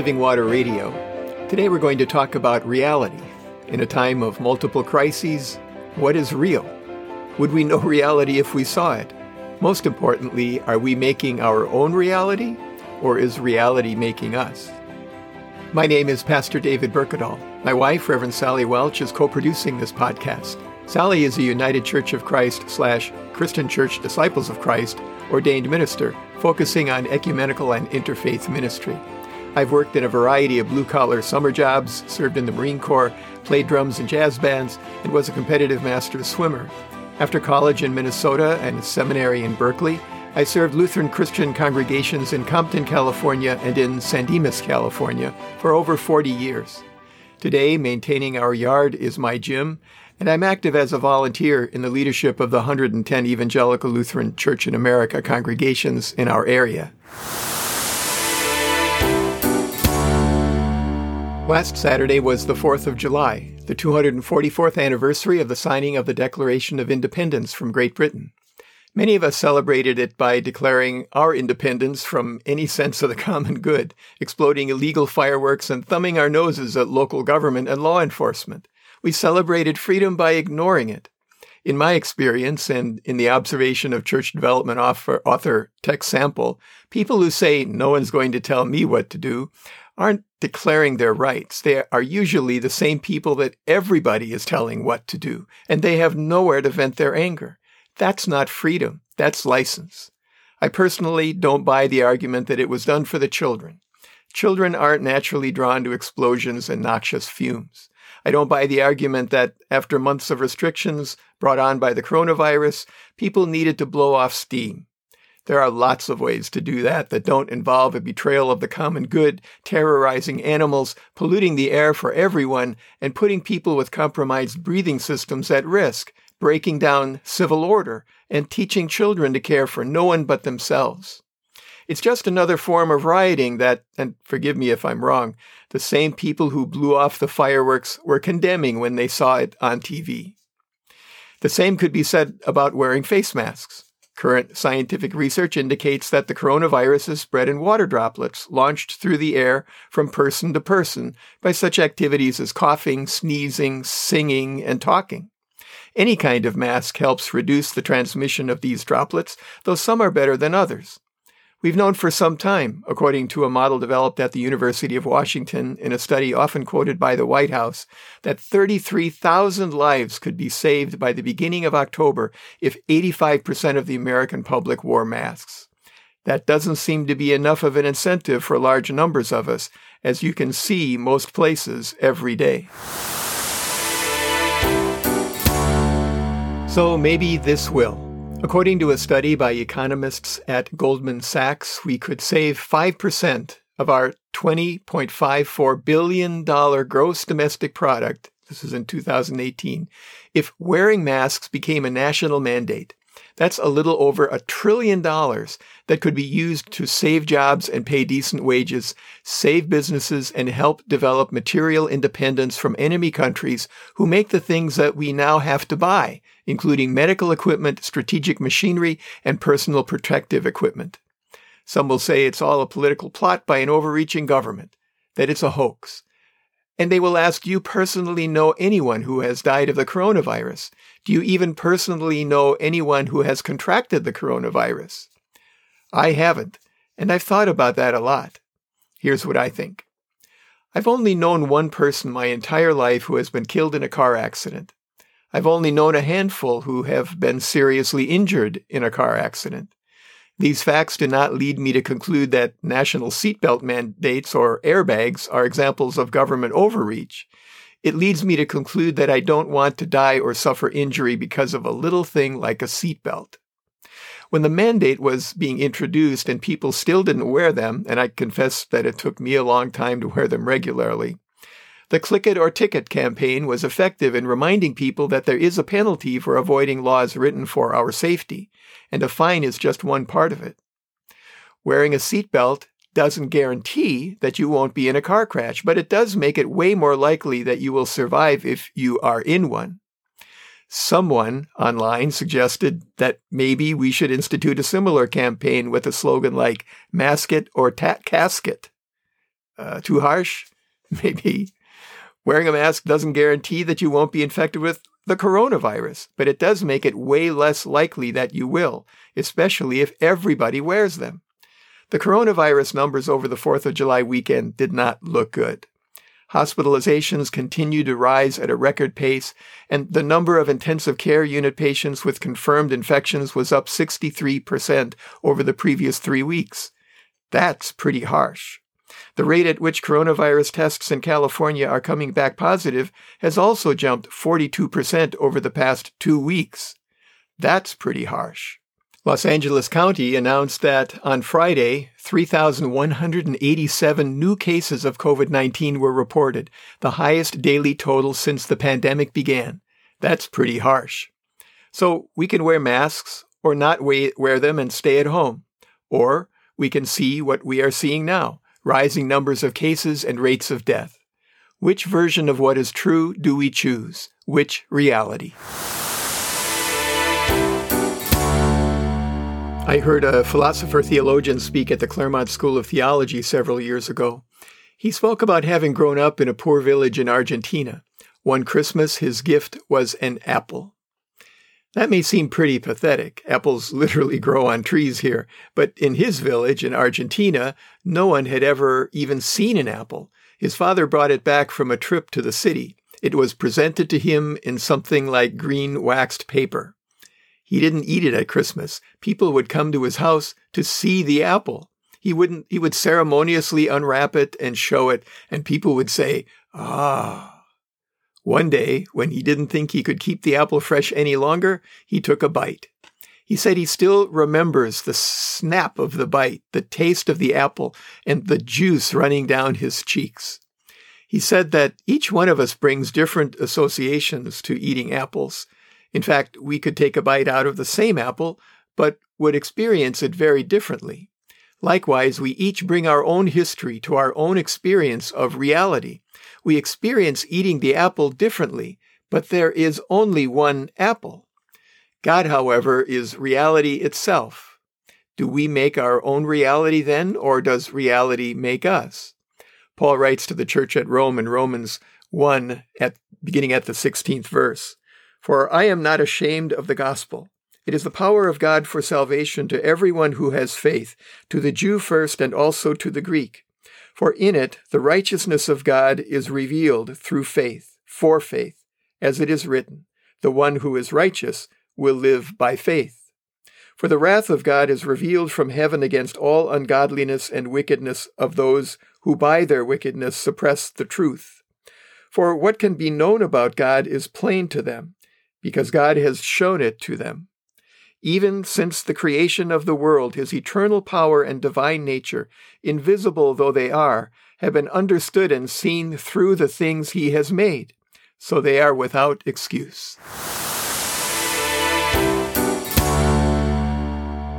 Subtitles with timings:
[0.00, 0.90] Living Water Radio.
[1.50, 3.22] Today we're going to talk about reality.
[3.68, 5.56] In a time of multiple crises,
[5.96, 6.64] what is real?
[7.36, 9.12] Would we know reality if we saw it?
[9.60, 12.56] Most importantly, are we making our own reality,
[13.02, 14.70] or is reality making us?
[15.74, 17.38] My name is Pastor David Berkedal.
[17.62, 20.56] My wife, Reverend Sally Welch, is co-producing this podcast.
[20.88, 24.98] Sally is a United Church of Christ slash Christian Church Disciples of Christ
[25.30, 28.98] ordained minister, focusing on ecumenical and interfaith ministry.
[29.56, 33.12] I've worked in a variety of blue collar summer jobs, served in the Marine Corps,
[33.42, 36.70] played drums in jazz bands, and was a competitive master swimmer.
[37.18, 40.00] After college in Minnesota and seminary in Berkeley,
[40.36, 45.96] I served Lutheran Christian congregations in Compton, California, and in San Dimas, California, for over
[45.96, 46.84] 40 years.
[47.40, 49.80] Today, maintaining our yard is my gym,
[50.20, 54.68] and I'm active as a volunteer in the leadership of the 110 Evangelical Lutheran Church
[54.68, 56.92] in America congregations in our area.
[61.50, 66.14] Last Saturday was the 4th of July, the 244th anniversary of the signing of the
[66.14, 68.30] Declaration of Independence from Great Britain.
[68.94, 73.54] Many of us celebrated it by declaring our independence from any sense of the common
[73.54, 78.68] good, exploding illegal fireworks and thumbing our noses at local government and law enforcement.
[79.02, 81.08] We celebrated freedom by ignoring it.
[81.64, 87.30] In my experience and in the observation of church development author Tex Sample, people who
[87.30, 89.50] say no one's going to tell me what to do
[89.98, 91.60] aren't declaring their rights.
[91.60, 95.98] They are usually the same people that everybody is telling what to do, and they
[95.98, 97.58] have nowhere to vent their anger.
[97.96, 99.02] That's not freedom.
[99.16, 100.10] That's license.
[100.60, 103.80] I personally don't buy the argument that it was done for the children.
[104.32, 107.88] Children aren't naturally drawn to explosions and noxious fumes.
[108.24, 112.86] I don't buy the argument that after months of restrictions brought on by the coronavirus,
[113.16, 114.86] people needed to blow off steam.
[115.50, 118.68] There are lots of ways to do that that don't involve a betrayal of the
[118.68, 125.00] common good, terrorizing animals, polluting the air for everyone, and putting people with compromised breathing
[125.00, 130.22] systems at risk, breaking down civil order, and teaching children to care for no one
[130.22, 131.20] but themselves.
[131.88, 135.34] It's just another form of rioting that, and forgive me if I'm wrong,
[135.70, 139.80] the same people who blew off the fireworks were condemning when they saw it on
[139.80, 140.36] TV.
[141.40, 143.89] The same could be said about wearing face masks.
[144.20, 149.34] Current scientific research indicates that the coronavirus is spread in water droplets launched through the
[149.34, 155.30] air from person to person by such activities as coughing, sneezing, singing, and talking.
[155.96, 160.36] Any kind of mask helps reduce the transmission of these droplets, though some are better
[160.36, 161.00] than others.
[161.62, 165.76] We've known for some time, according to a model developed at the University of Washington
[165.78, 167.86] in a study often quoted by the White House,
[168.22, 172.32] that 33,000 lives could be saved by the beginning of October
[172.62, 175.68] if 85% of the American public wore masks.
[176.24, 179.68] That doesn't seem to be enough of an incentive for large numbers of us,
[180.02, 182.70] as you can see most places every day.
[186.68, 188.09] So maybe this will.
[188.42, 194.14] According to a study by economists at Goldman Sachs, we could save 5% of our
[194.32, 199.88] $20.54 billion gross domestic product, this is in 2018,
[200.34, 202.94] if wearing masks became a national mandate.
[203.36, 207.86] That's a little over a trillion dollars that could be used to save jobs and
[207.86, 214.28] pay decent wages, save businesses, and help develop material independence from enemy countries who make
[214.28, 219.84] the things that we now have to buy, including medical equipment, strategic machinery, and personal
[219.84, 220.98] protective equipment.
[221.64, 224.74] Some will say it's all a political plot by an overreaching government,
[225.14, 226.02] that it's a hoax.
[226.76, 230.70] And they will ask, Do you personally know anyone who has died of the coronavirus?
[231.04, 235.06] Do you even personally know anyone who has contracted the coronavirus?
[235.92, 236.58] I haven't,
[236.98, 238.40] and I've thought about that a lot.
[238.98, 239.86] Here's what I think.
[240.74, 244.16] I've only known one person my entire life who has been killed in a car
[244.16, 244.72] accident.
[245.32, 249.72] I've only known a handful who have been seriously injured in a car accident.
[250.38, 255.44] These facts do not lead me to conclude that national seatbelt mandates or airbags are
[255.44, 257.28] examples of government overreach.
[257.82, 261.54] It leads me to conclude that I don't want to die or suffer injury because
[261.54, 263.36] of a little thing like a seatbelt.
[264.30, 268.64] When the mandate was being introduced and people still didn't wear them, and I confess
[268.66, 271.16] that it took me a long time to wear them regularly,
[271.90, 275.64] the Click It or Ticket campaign was effective in reminding people that there is a
[275.64, 278.50] penalty for avoiding laws written for our safety,
[278.90, 280.58] and a fine is just one part of it.
[281.64, 285.88] Wearing a seatbelt doesn't guarantee that you won't be in a car crash, but it
[285.88, 289.80] does make it way more likely that you will survive if you are in one.
[290.68, 296.64] Someone online suggested that maybe we should institute a similar campaign with a slogan like
[296.92, 298.70] Mask it or ta- casket.
[299.58, 300.46] uh, too harsh?
[301.02, 301.48] Maybe.
[302.24, 306.38] Wearing a mask doesn't guarantee that you won't be infected with the coronavirus, but it
[306.38, 308.86] does make it way less likely that you will,
[309.16, 311.22] especially if everybody wears them.
[311.90, 315.66] The coronavirus numbers over the 4th of July weekend did not look good.
[316.32, 319.34] Hospitalizations continue to rise at a record pace,
[319.68, 324.94] and the number of intensive care unit patients with confirmed infections was up 63%
[325.24, 326.70] over the previous three weeks.
[327.32, 328.59] That's pretty harsh.
[329.16, 334.10] The rate at which coronavirus tests in California are coming back positive has also jumped
[334.10, 336.74] 42% over the past two weeks.
[337.38, 338.58] That's pretty harsh.
[339.04, 346.50] Los Angeles County announced that on Friday, 3,187 new cases of COVID 19 were reported,
[346.80, 349.62] the highest daily total since the pandemic began.
[350.00, 351.08] That's pretty harsh.
[351.72, 355.44] So we can wear masks or not wear them and stay at home.
[355.88, 356.28] Or
[356.58, 360.64] we can see what we are seeing now rising numbers of cases and rates of
[360.64, 360.98] death.
[361.58, 364.08] Which version of what is true do we choose?
[364.26, 365.34] Which reality?
[369.66, 374.24] I heard a philosopher theologian speak at the Claremont School of Theology several years ago.
[374.76, 377.84] He spoke about having grown up in a poor village in Argentina.
[378.22, 380.74] One Christmas, his gift was an apple.
[381.74, 383.22] That may seem pretty pathetic.
[383.28, 385.28] Apples literally grow on trees here.
[385.54, 390.10] But in his village in Argentina, no one had ever even seen an apple.
[390.38, 392.76] His father brought it back from a trip to the city.
[393.02, 396.74] It was presented to him in something like green waxed paper.
[397.44, 398.80] He didn't eat it at Christmas.
[399.00, 401.70] People would come to his house to see the apple.
[401.98, 407.29] He wouldn't, he would ceremoniously unwrap it and show it, and people would say, Ah.
[408.22, 412.00] One day, when he didn't think he could keep the apple fresh any longer, he
[412.00, 412.68] took a bite.
[413.24, 417.74] He said he still remembers the snap of the bite, the taste of the apple,
[418.04, 420.40] and the juice running down his cheeks.
[421.06, 425.46] He said that each one of us brings different associations to eating apples.
[425.92, 428.38] In fact, we could take a bite out of the same apple,
[428.76, 431.10] but would experience it very differently.
[431.62, 436.00] Likewise, we each bring our own history to our own experience of reality.
[436.44, 438.78] We experience eating the apple differently,
[439.10, 441.26] but there is only one apple.
[442.02, 444.58] God, however, is reality itself.
[445.16, 449.12] Do we make our own reality then, or does reality make us?
[449.76, 451.78] Paul writes to the church at Rome in Romans
[452.10, 454.76] 1, at, beginning at the 16th verse.
[455.20, 457.28] For I am not ashamed of the gospel.
[457.66, 460.96] It is the power of God for salvation to everyone who has faith,
[461.28, 463.44] to the Jew first and also to the Greek.
[463.94, 468.64] For in it the righteousness of God is revealed through faith, for faith,
[469.00, 469.86] as it is written,
[470.22, 473.00] The one who is righteous will live by faith.
[473.76, 478.36] For the wrath of God is revealed from heaven against all ungodliness and wickedness of
[478.36, 481.42] those who by their wickedness suppress the truth.
[482.10, 484.96] For what can be known about God is plain to them
[485.40, 487.28] because God has shown it to them.
[488.02, 492.30] Even since the creation of the world, his eternal power and divine nature,
[492.62, 497.74] invisible though they are, have been understood and seen through the things he has made,
[498.16, 499.98] so they are without excuse.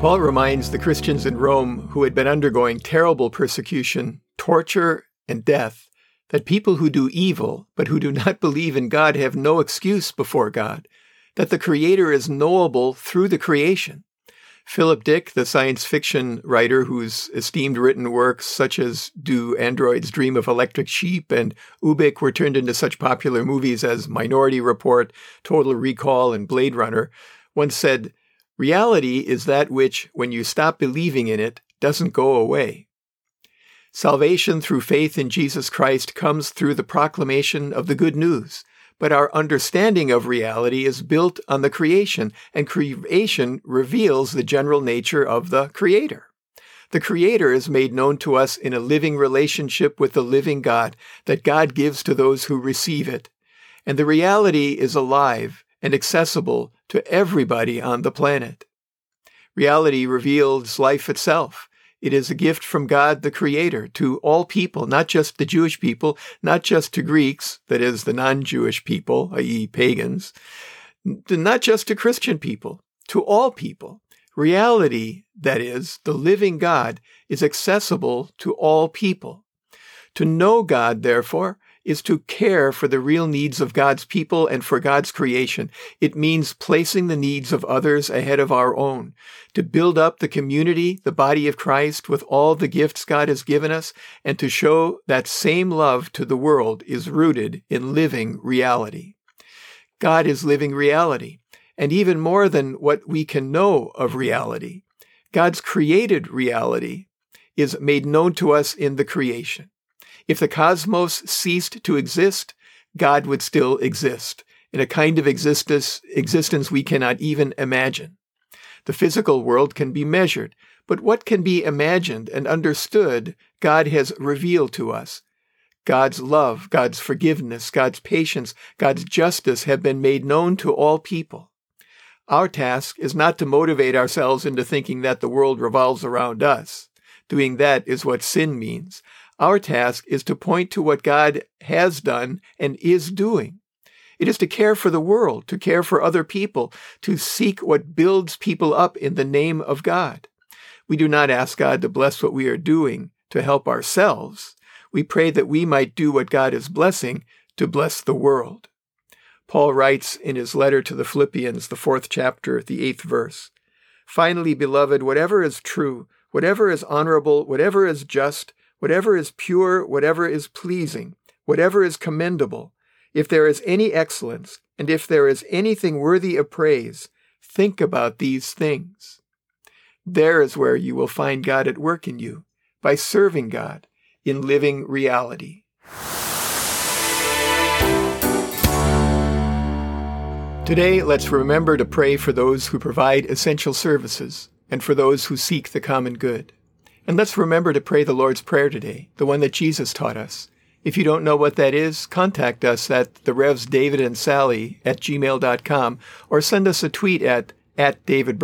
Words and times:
Paul 0.01 0.19
reminds 0.19 0.71
the 0.71 0.79
Christians 0.79 1.27
in 1.27 1.37
Rome 1.37 1.87
who 1.89 2.01
had 2.01 2.15
been 2.15 2.27
undergoing 2.27 2.79
terrible 2.79 3.29
persecution, 3.29 4.21
torture, 4.39 5.05
and 5.27 5.45
death 5.45 5.87
that 6.29 6.45
people 6.45 6.77
who 6.77 6.89
do 6.89 7.09
evil, 7.11 7.67
but 7.75 7.89
who 7.89 7.99
do 7.99 8.11
not 8.11 8.39
believe 8.39 8.75
in 8.75 8.89
God, 8.89 9.15
have 9.15 9.35
no 9.35 9.59
excuse 9.59 10.11
before 10.11 10.49
God, 10.49 10.87
that 11.35 11.49
the 11.49 11.59
Creator 11.59 12.11
is 12.11 12.29
knowable 12.29 12.93
through 12.93 13.27
the 13.27 13.37
creation. 13.37 14.03
Philip 14.65 15.03
Dick, 15.03 15.31
the 15.31 15.45
science 15.45 15.83
fiction 15.85 16.39
writer 16.43 16.85
whose 16.85 17.29
esteemed 17.33 17.77
written 17.77 18.11
works 18.11 18.45
such 18.45 18.79
as 18.79 19.11
Do 19.21 19.55
Androids 19.57 20.11
Dream 20.11 20.37
of 20.37 20.47
Electric 20.47 20.87
Sheep 20.87 21.31
and 21.31 21.55
Ubik 21.83 22.21
were 22.21 22.31
turned 22.31 22.55
into 22.55 22.73
such 22.73 22.99
popular 22.99 23.43
movies 23.43 23.83
as 23.83 24.07
Minority 24.07 24.61
Report, 24.61 25.11
Total 25.43 25.75
Recall, 25.75 26.33
and 26.33 26.47
Blade 26.47 26.75
Runner, 26.75 27.11
once 27.55 27.75
said, 27.75 28.13
Reality 28.57 29.19
is 29.19 29.45
that 29.45 29.71
which, 29.71 30.09
when 30.13 30.31
you 30.31 30.43
stop 30.43 30.77
believing 30.77 31.27
in 31.27 31.39
it, 31.39 31.61
doesn't 31.79 32.13
go 32.13 32.35
away. 32.35 32.87
Salvation 33.91 34.61
through 34.61 34.81
faith 34.81 35.17
in 35.17 35.29
Jesus 35.29 35.69
Christ 35.69 36.15
comes 36.15 36.51
through 36.51 36.75
the 36.75 36.83
proclamation 36.83 37.73
of 37.73 37.87
the 37.87 37.95
good 37.95 38.15
news, 38.15 38.63
but 39.01 39.11
our 39.11 39.33
understanding 39.33 40.11
of 40.11 40.27
reality 40.27 40.85
is 40.85 41.01
built 41.01 41.39
on 41.47 41.63
the 41.63 41.71
creation, 41.71 42.31
and 42.53 42.67
creation 42.67 43.59
reveals 43.63 44.31
the 44.31 44.43
general 44.43 44.79
nature 44.79 45.23
of 45.23 45.49
the 45.49 45.69
Creator. 45.69 46.27
The 46.91 46.99
Creator 46.99 47.51
is 47.51 47.67
made 47.67 47.95
known 47.95 48.17
to 48.17 48.35
us 48.35 48.57
in 48.57 48.73
a 48.73 48.79
living 48.79 49.17
relationship 49.17 49.99
with 49.99 50.13
the 50.13 50.21
living 50.21 50.61
God 50.61 50.95
that 51.25 51.41
God 51.41 51.73
gives 51.73 52.03
to 52.03 52.13
those 52.13 52.43
who 52.43 52.59
receive 52.59 53.07
it. 53.07 53.27
And 53.87 53.97
the 53.97 54.05
reality 54.05 54.73
is 54.73 54.93
alive 54.93 55.63
and 55.81 55.95
accessible 55.95 56.71
to 56.89 57.03
everybody 57.07 57.81
on 57.81 58.03
the 58.03 58.11
planet. 58.11 58.65
Reality 59.55 60.05
reveals 60.05 60.77
life 60.77 61.09
itself. 61.09 61.67
It 62.01 62.13
is 62.13 62.31
a 62.31 62.35
gift 62.35 62.63
from 62.63 62.87
God 62.87 63.21
the 63.21 63.31
Creator 63.31 63.87
to 63.89 64.17
all 64.17 64.43
people, 64.43 64.87
not 64.87 65.07
just 65.07 65.37
the 65.37 65.45
Jewish 65.45 65.79
people, 65.79 66.17
not 66.41 66.63
just 66.63 66.93
to 66.95 67.03
Greeks, 67.03 67.59
that 67.67 67.81
is, 67.81 68.03
the 68.03 68.13
non 68.13 68.43
Jewish 68.43 68.83
people, 68.83 69.31
i.e., 69.35 69.67
pagans, 69.67 70.33
not 71.05 71.61
just 71.61 71.87
to 71.87 71.95
Christian 71.95 72.39
people, 72.39 72.81
to 73.09 73.21
all 73.21 73.51
people. 73.51 74.01
Reality, 74.35 75.23
that 75.39 75.61
is, 75.61 75.99
the 76.05 76.13
living 76.13 76.57
God, 76.57 77.01
is 77.29 77.43
accessible 77.43 78.31
to 78.39 78.53
all 78.53 78.87
people. 78.89 79.45
To 80.15 80.25
know 80.25 80.63
God, 80.63 81.03
therefore, 81.03 81.59
is 81.83 82.01
to 82.03 82.19
care 82.19 82.71
for 82.71 82.87
the 82.87 82.99
real 82.99 83.27
needs 83.27 83.59
of 83.59 83.73
God's 83.73 84.05
people 84.05 84.45
and 84.47 84.63
for 84.63 84.79
God's 84.79 85.11
creation. 85.11 85.71
It 85.99 86.15
means 86.15 86.53
placing 86.53 87.07
the 87.07 87.15
needs 87.15 87.51
of 87.51 87.65
others 87.65 88.09
ahead 88.09 88.39
of 88.39 88.51
our 88.51 88.77
own, 88.77 89.13
to 89.55 89.63
build 89.63 89.97
up 89.97 90.19
the 90.19 90.27
community, 90.27 90.99
the 91.03 91.11
body 91.11 91.47
of 91.47 91.57
Christ, 91.57 92.07
with 92.07 92.23
all 92.27 92.53
the 92.53 92.67
gifts 92.67 93.03
God 93.03 93.29
has 93.29 93.41
given 93.41 93.71
us, 93.71 93.93
and 94.23 94.37
to 94.37 94.49
show 94.49 94.99
that 95.07 95.27
same 95.27 95.71
love 95.71 96.11
to 96.13 96.25
the 96.25 96.37
world 96.37 96.83
is 96.85 97.09
rooted 97.09 97.63
in 97.69 97.95
living 97.95 98.39
reality. 98.43 99.15
God 99.97 100.27
is 100.27 100.43
living 100.43 100.75
reality, 100.75 101.39
and 101.77 101.91
even 101.91 102.19
more 102.19 102.47
than 102.47 102.73
what 102.73 103.07
we 103.07 103.25
can 103.25 103.51
know 103.51 103.91
of 103.95 104.13
reality. 104.13 104.83
God's 105.31 105.61
created 105.61 106.29
reality 106.29 107.07
is 107.57 107.79
made 107.79 108.05
known 108.05 108.33
to 108.35 108.51
us 108.51 108.75
in 108.75 108.97
the 108.97 109.05
creation. 109.05 109.70
If 110.27 110.39
the 110.39 110.47
cosmos 110.47 111.23
ceased 111.25 111.83
to 111.83 111.97
exist, 111.97 112.53
God 112.97 113.25
would 113.25 113.41
still 113.41 113.77
exist 113.77 114.43
in 114.73 114.79
a 114.79 114.85
kind 114.85 115.19
of 115.19 115.27
existence, 115.27 116.01
existence 116.15 116.71
we 116.71 116.83
cannot 116.83 117.19
even 117.19 117.53
imagine. 117.57 118.17
The 118.85 118.93
physical 118.93 119.43
world 119.43 119.75
can 119.75 119.91
be 119.91 120.05
measured, 120.05 120.55
but 120.87 121.01
what 121.01 121.25
can 121.25 121.43
be 121.43 121.63
imagined 121.63 122.29
and 122.29 122.47
understood, 122.47 123.35
God 123.59 123.87
has 123.87 124.13
revealed 124.19 124.73
to 124.73 124.91
us. 124.91 125.21
God's 125.85 126.21
love, 126.21 126.69
God's 126.69 126.99
forgiveness, 126.99 127.71
God's 127.71 127.99
patience, 127.99 128.53
God's 128.77 129.03
justice 129.03 129.63
have 129.63 129.81
been 129.81 130.01
made 130.01 130.23
known 130.23 130.55
to 130.57 130.71
all 130.71 130.99
people. 130.99 131.51
Our 132.27 132.47
task 132.47 132.97
is 132.99 133.15
not 133.15 133.37
to 133.39 133.45
motivate 133.45 133.95
ourselves 133.95 134.45
into 134.45 134.63
thinking 134.63 135.01
that 135.01 135.21
the 135.21 135.29
world 135.29 135.59
revolves 135.59 136.05
around 136.05 136.43
us. 136.43 136.89
Doing 137.27 137.57
that 137.57 137.87
is 137.87 138.05
what 138.05 138.21
sin 138.21 138.57
means. 138.59 139.01
Our 139.39 139.59
task 139.59 140.05
is 140.07 140.23
to 140.25 140.35
point 140.35 140.71
to 140.71 140.81
what 140.81 141.03
God 141.03 141.43
has 141.61 142.01
done 142.01 142.41
and 142.59 142.75
is 142.77 143.11
doing. 143.11 143.59
It 144.19 144.27
is 144.27 144.37
to 144.37 144.47
care 144.47 144.75
for 144.75 144.89
the 144.91 145.01
world, 145.01 145.47
to 145.47 145.57
care 145.57 145.81
for 145.81 146.01
other 146.01 146.23
people, 146.23 146.71
to 147.01 147.17
seek 147.17 147.61
what 147.61 147.95
builds 147.95 148.37
people 148.37 148.73
up 148.73 148.95
in 148.97 149.15
the 149.15 149.25
name 149.25 149.61
of 149.61 149.81
God. 149.81 150.27
We 150.87 150.95
do 150.95 151.07
not 151.07 151.29
ask 151.29 151.57
God 151.57 151.81
to 151.81 151.89
bless 151.89 152.21
what 152.21 152.33
we 152.33 152.47
are 152.47 152.57
doing 152.57 153.09
to 153.31 153.41
help 153.41 153.67
ourselves. 153.67 154.55
We 154.91 155.03
pray 155.03 155.31
that 155.31 155.47
we 155.47 155.65
might 155.65 155.95
do 155.95 156.11
what 156.11 156.29
God 156.29 156.53
is 156.53 156.69
blessing 156.69 157.23
to 157.57 157.65
bless 157.65 158.01
the 158.01 158.13
world. 158.13 158.67
Paul 159.47 159.73
writes 159.73 160.15
in 160.15 160.35
his 160.35 160.53
letter 160.53 160.81
to 160.83 160.95
the 160.95 161.03
Philippians, 161.03 161.69
the 161.69 161.75
fourth 161.75 162.09
chapter, 162.09 162.61
the 162.61 162.83
eighth 162.83 163.01
verse 163.01 163.51
Finally, 164.05 164.53
beloved, 164.53 165.01
whatever 165.01 165.41
is 165.41 165.61
true, 165.61 166.07
whatever 166.31 166.69
is 166.69 166.83
honorable, 166.83 167.45
whatever 167.45 167.87
is 167.87 168.03
just, 168.03 168.53
whatever 168.81 169.15
is 169.15 169.31
pure, 169.37 169.85
whatever 169.85 170.27
is 170.27 170.47
pleasing, 170.47 171.15
whatever 171.45 171.83
is 171.83 171.97
commendable, 171.97 172.73
if 173.13 173.27
there 173.27 173.45
is 173.45 173.61
any 173.63 173.93
excellence, 173.93 174.59
and 174.79 174.89
if 174.89 175.05
there 175.05 175.27
is 175.27 175.45
anything 175.51 175.99
worthy 175.99 176.35
of 176.35 176.49
praise, 176.49 177.07
think 177.43 177.79
about 177.79 178.17
these 178.17 178.55
things. 178.55 179.21
There 180.03 180.41
is 180.41 180.57
where 180.57 180.75
you 180.75 180.95
will 180.95 181.07
find 181.07 181.45
God 181.45 181.67
at 181.67 181.77
work 181.77 182.07
in 182.07 182.17
you, 182.17 182.43
by 182.81 182.95
serving 182.95 183.49
God 183.49 183.85
in 184.25 184.41
living 184.41 184.87
reality. 184.87 185.61
Today, 190.65 191.03
let's 191.03 191.29
remember 191.29 191.77
to 191.77 191.85
pray 191.85 192.17
for 192.17 192.33
those 192.33 192.65
who 192.65 192.79
provide 192.79 193.27
essential 193.27 193.75
services 193.75 194.49
and 194.71 194.83
for 194.83 194.95
those 194.95 195.25
who 195.25 195.37
seek 195.37 195.69
the 195.69 195.81
common 195.81 196.15
good. 196.15 196.53
And 197.07 197.17
let's 197.17 197.37
remember 197.37 197.73
to 197.73 197.81
pray 197.81 198.03
the 198.03 198.13
Lord's 198.13 198.41
Prayer 198.41 198.69
today, 198.69 199.09
the 199.17 199.25
one 199.25 199.39
that 199.39 199.53
Jesus 199.53 199.93
taught 199.93 200.17
us. 200.17 200.49
If 200.83 200.97
you 200.97 201.03
don't 201.03 201.23
know 201.23 201.35
what 201.35 201.55
that 201.57 201.73
is, 201.73 202.05
contact 202.05 202.65
us 202.65 202.89
at 202.89 203.15
the 203.23 203.33
Revs 203.33 203.65
David 203.65 204.01
and 204.01 204.17
Sally 204.17 204.79
at 204.83 204.99
gmail.com 204.99 205.99
or 206.29 206.41
send 206.41 206.67
us 206.67 206.83
a 206.83 206.89
tweet 206.89 207.21
at, 207.21 207.53
at 207.77 208.03
David 208.05 208.41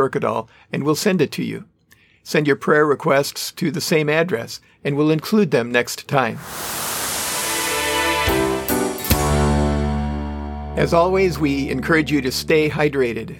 and 0.71 0.83
we'll 0.83 0.95
send 0.95 1.21
it 1.21 1.31
to 1.33 1.43
you. 1.43 1.65
Send 2.23 2.45
your 2.45 2.55
prayer 2.55 2.85
requests 2.85 3.51
to 3.53 3.71
the 3.71 3.81
same 3.81 4.09
address 4.09 4.59
and 4.83 4.95
we'll 4.95 5.11
include 5.11 5.51
them 5.51 5.71
next 5.71 6.07
time. 6.07 6.37
As 10.77 10.93
always, 10.93 11.39
we 11.39 11.69
encourage 11.69 12.11
you 12.11 12.21
to 12.21 12.31
stay 12.31 12.69
hydrated 12.69 13.39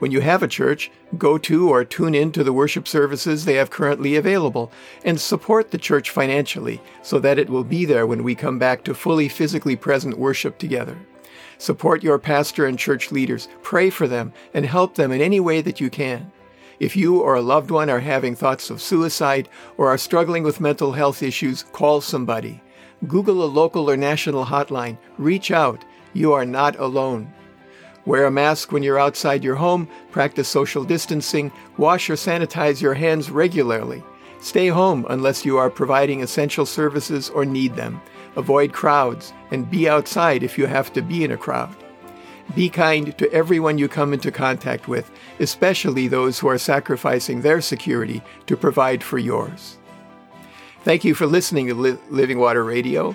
When 0.00 0.10
you 0.10 0.20
have 0.20 0.42
a 0.42 0.48
church, 0.48 0.90
go 1.18 1.36
to 1.36 1.68
or 1.68 1.84
tune 1.84 2.14
in 2.14 2.32
to 2.32 2.42
the 2.42 2.54
worship 2.54 2.88
services 2.88 3.44
they 3.44 3.56
have 3.56 3.68
currently 3.68 4.16
available 4.16 4.72
and 5.04 5.20
support 5.20 5.70
the 5.70 5.76
church 5.78 6.08
financially 6.08 6.80
so 7.02 7.18
that 7.18 7.38
it 7.38 7.50
will 7.50 7.64
be 7.64 7.84
there 7.84 8.06
when 8.06 8.22
we 8.22 8.34
come 8.34 8.58
back 8.58 8.82
to 8.84 8.94
fully 8.94 9.28
physically 9.28 9.76
present 9.76 10.18
worship 10.18 10.56
together. 10.56 10.96
Support 11.58 12.02
your 12.02 12.18
pastor 12.18 12.64
and 12.64 12.78
church 12.78 13.12
leaders, 13.12 13.48
pray 13.62 13.90
for 13.90 14.08
them, 14.08 14.32
and 14.54 14.64
help 14.64 14.94
them 14.94 15.12
in 15.12 15.20
any 15.20 15.38
way 15.38 15.60
that 15.60 15.80
you 15.82 15.90
can. 15.90 16.32
If 16.78 16.96
you 16.96 17.20
or 17.20 17.34
a 17.34 17.42
loved 17.42 17.70
one 17.70 17.90
are 17.90 18.00
having 18.00 18.34
thoughts 18.34 18.70
of 18.70 18.80
suicide 18.80 19.50
or 19.76 19.88
are 19.88 19.98
struggling 19.98 20.44
with 20.44 20.62
mental 20.62 20.92
health 20.92 21.22
issues, 21.22 21.64
call 21.72 22.00
somebody. 22.00 22.62
Google 23.06 23.44
a 23.44 23.44
local 23.44 23.90
or 23.90 23.98
national 23.98 24.46
hotline. 24.46 24.96
Reach 25.18 25.50
out. 25.50 25.84
You 26.14 26.32
are 26.32 26.46
not 26.46 26.78
alone. 26.78 27.30
Wear 28.06 28.24
a 28.24 28.30
mask 28.30 28.72
when 28.72 28.82
you're 28.82 28.98
outside 28.98 29.44
your 29.44 29.56
home, 29.56 29.88
practice 30.10 30.48
social 30.48 30.84
distancing, 30.84 31.52
wash 31.76 32.08
or 32.08 32.14
sanitize 32.14 32.80
your 32.80 32.94
hands 32.94 33.30
regularly. 33.30 34.02
Stay 34.40 34.68
home 34.68 35.06
unless 35.10 35.44
you 35.44 35.58
are 35.58 35.68
providing 35.68 36.22
essential 36.22 36.64
services 36.64 37.28
or 37.28 37.44
need 37.44 37.76
them. 37.76 38.00
Avoid 38.36 38.72
crowds 38.72 39.34
and 39.50 39.70
be 39.70 39.88
outside 39.88 40.42
if 40.42 40.56
you 40.56 40.66
have 40.66 40.92
to 40.94 41.02
be 41.02 41.24
in 41.24 41.32
a 41.32 41.36
crowd. 41.36 41.74
Be 42.54 42.68
kind 42.68 43.16
to 43.18 43.32
everyone 43.32 43.78
you 43.78 43.86
come 43.86 44.12
into 44.12 44.32
contact 44.32 44.88
with, 44.88 45.10
especially 45.38 46.08
those 46.08 46.38
who 46.38 46.48
are 46.48 46.58
sacrificing 46.58 47.42
their 47.42 47.60
security 47.60 48.22
to 48.46 48.56
provide 48.56 49.04
for 49.04 49.18
yours. 49.18 49.76
Thank 50.82 51.04
you 51.04 51.14
for 51.14 51.26
listening 51.26 51.68
to 51.68 51.74
Living 52.08 52.38
Water 52.38 52.64
Radio. 52.64 53.14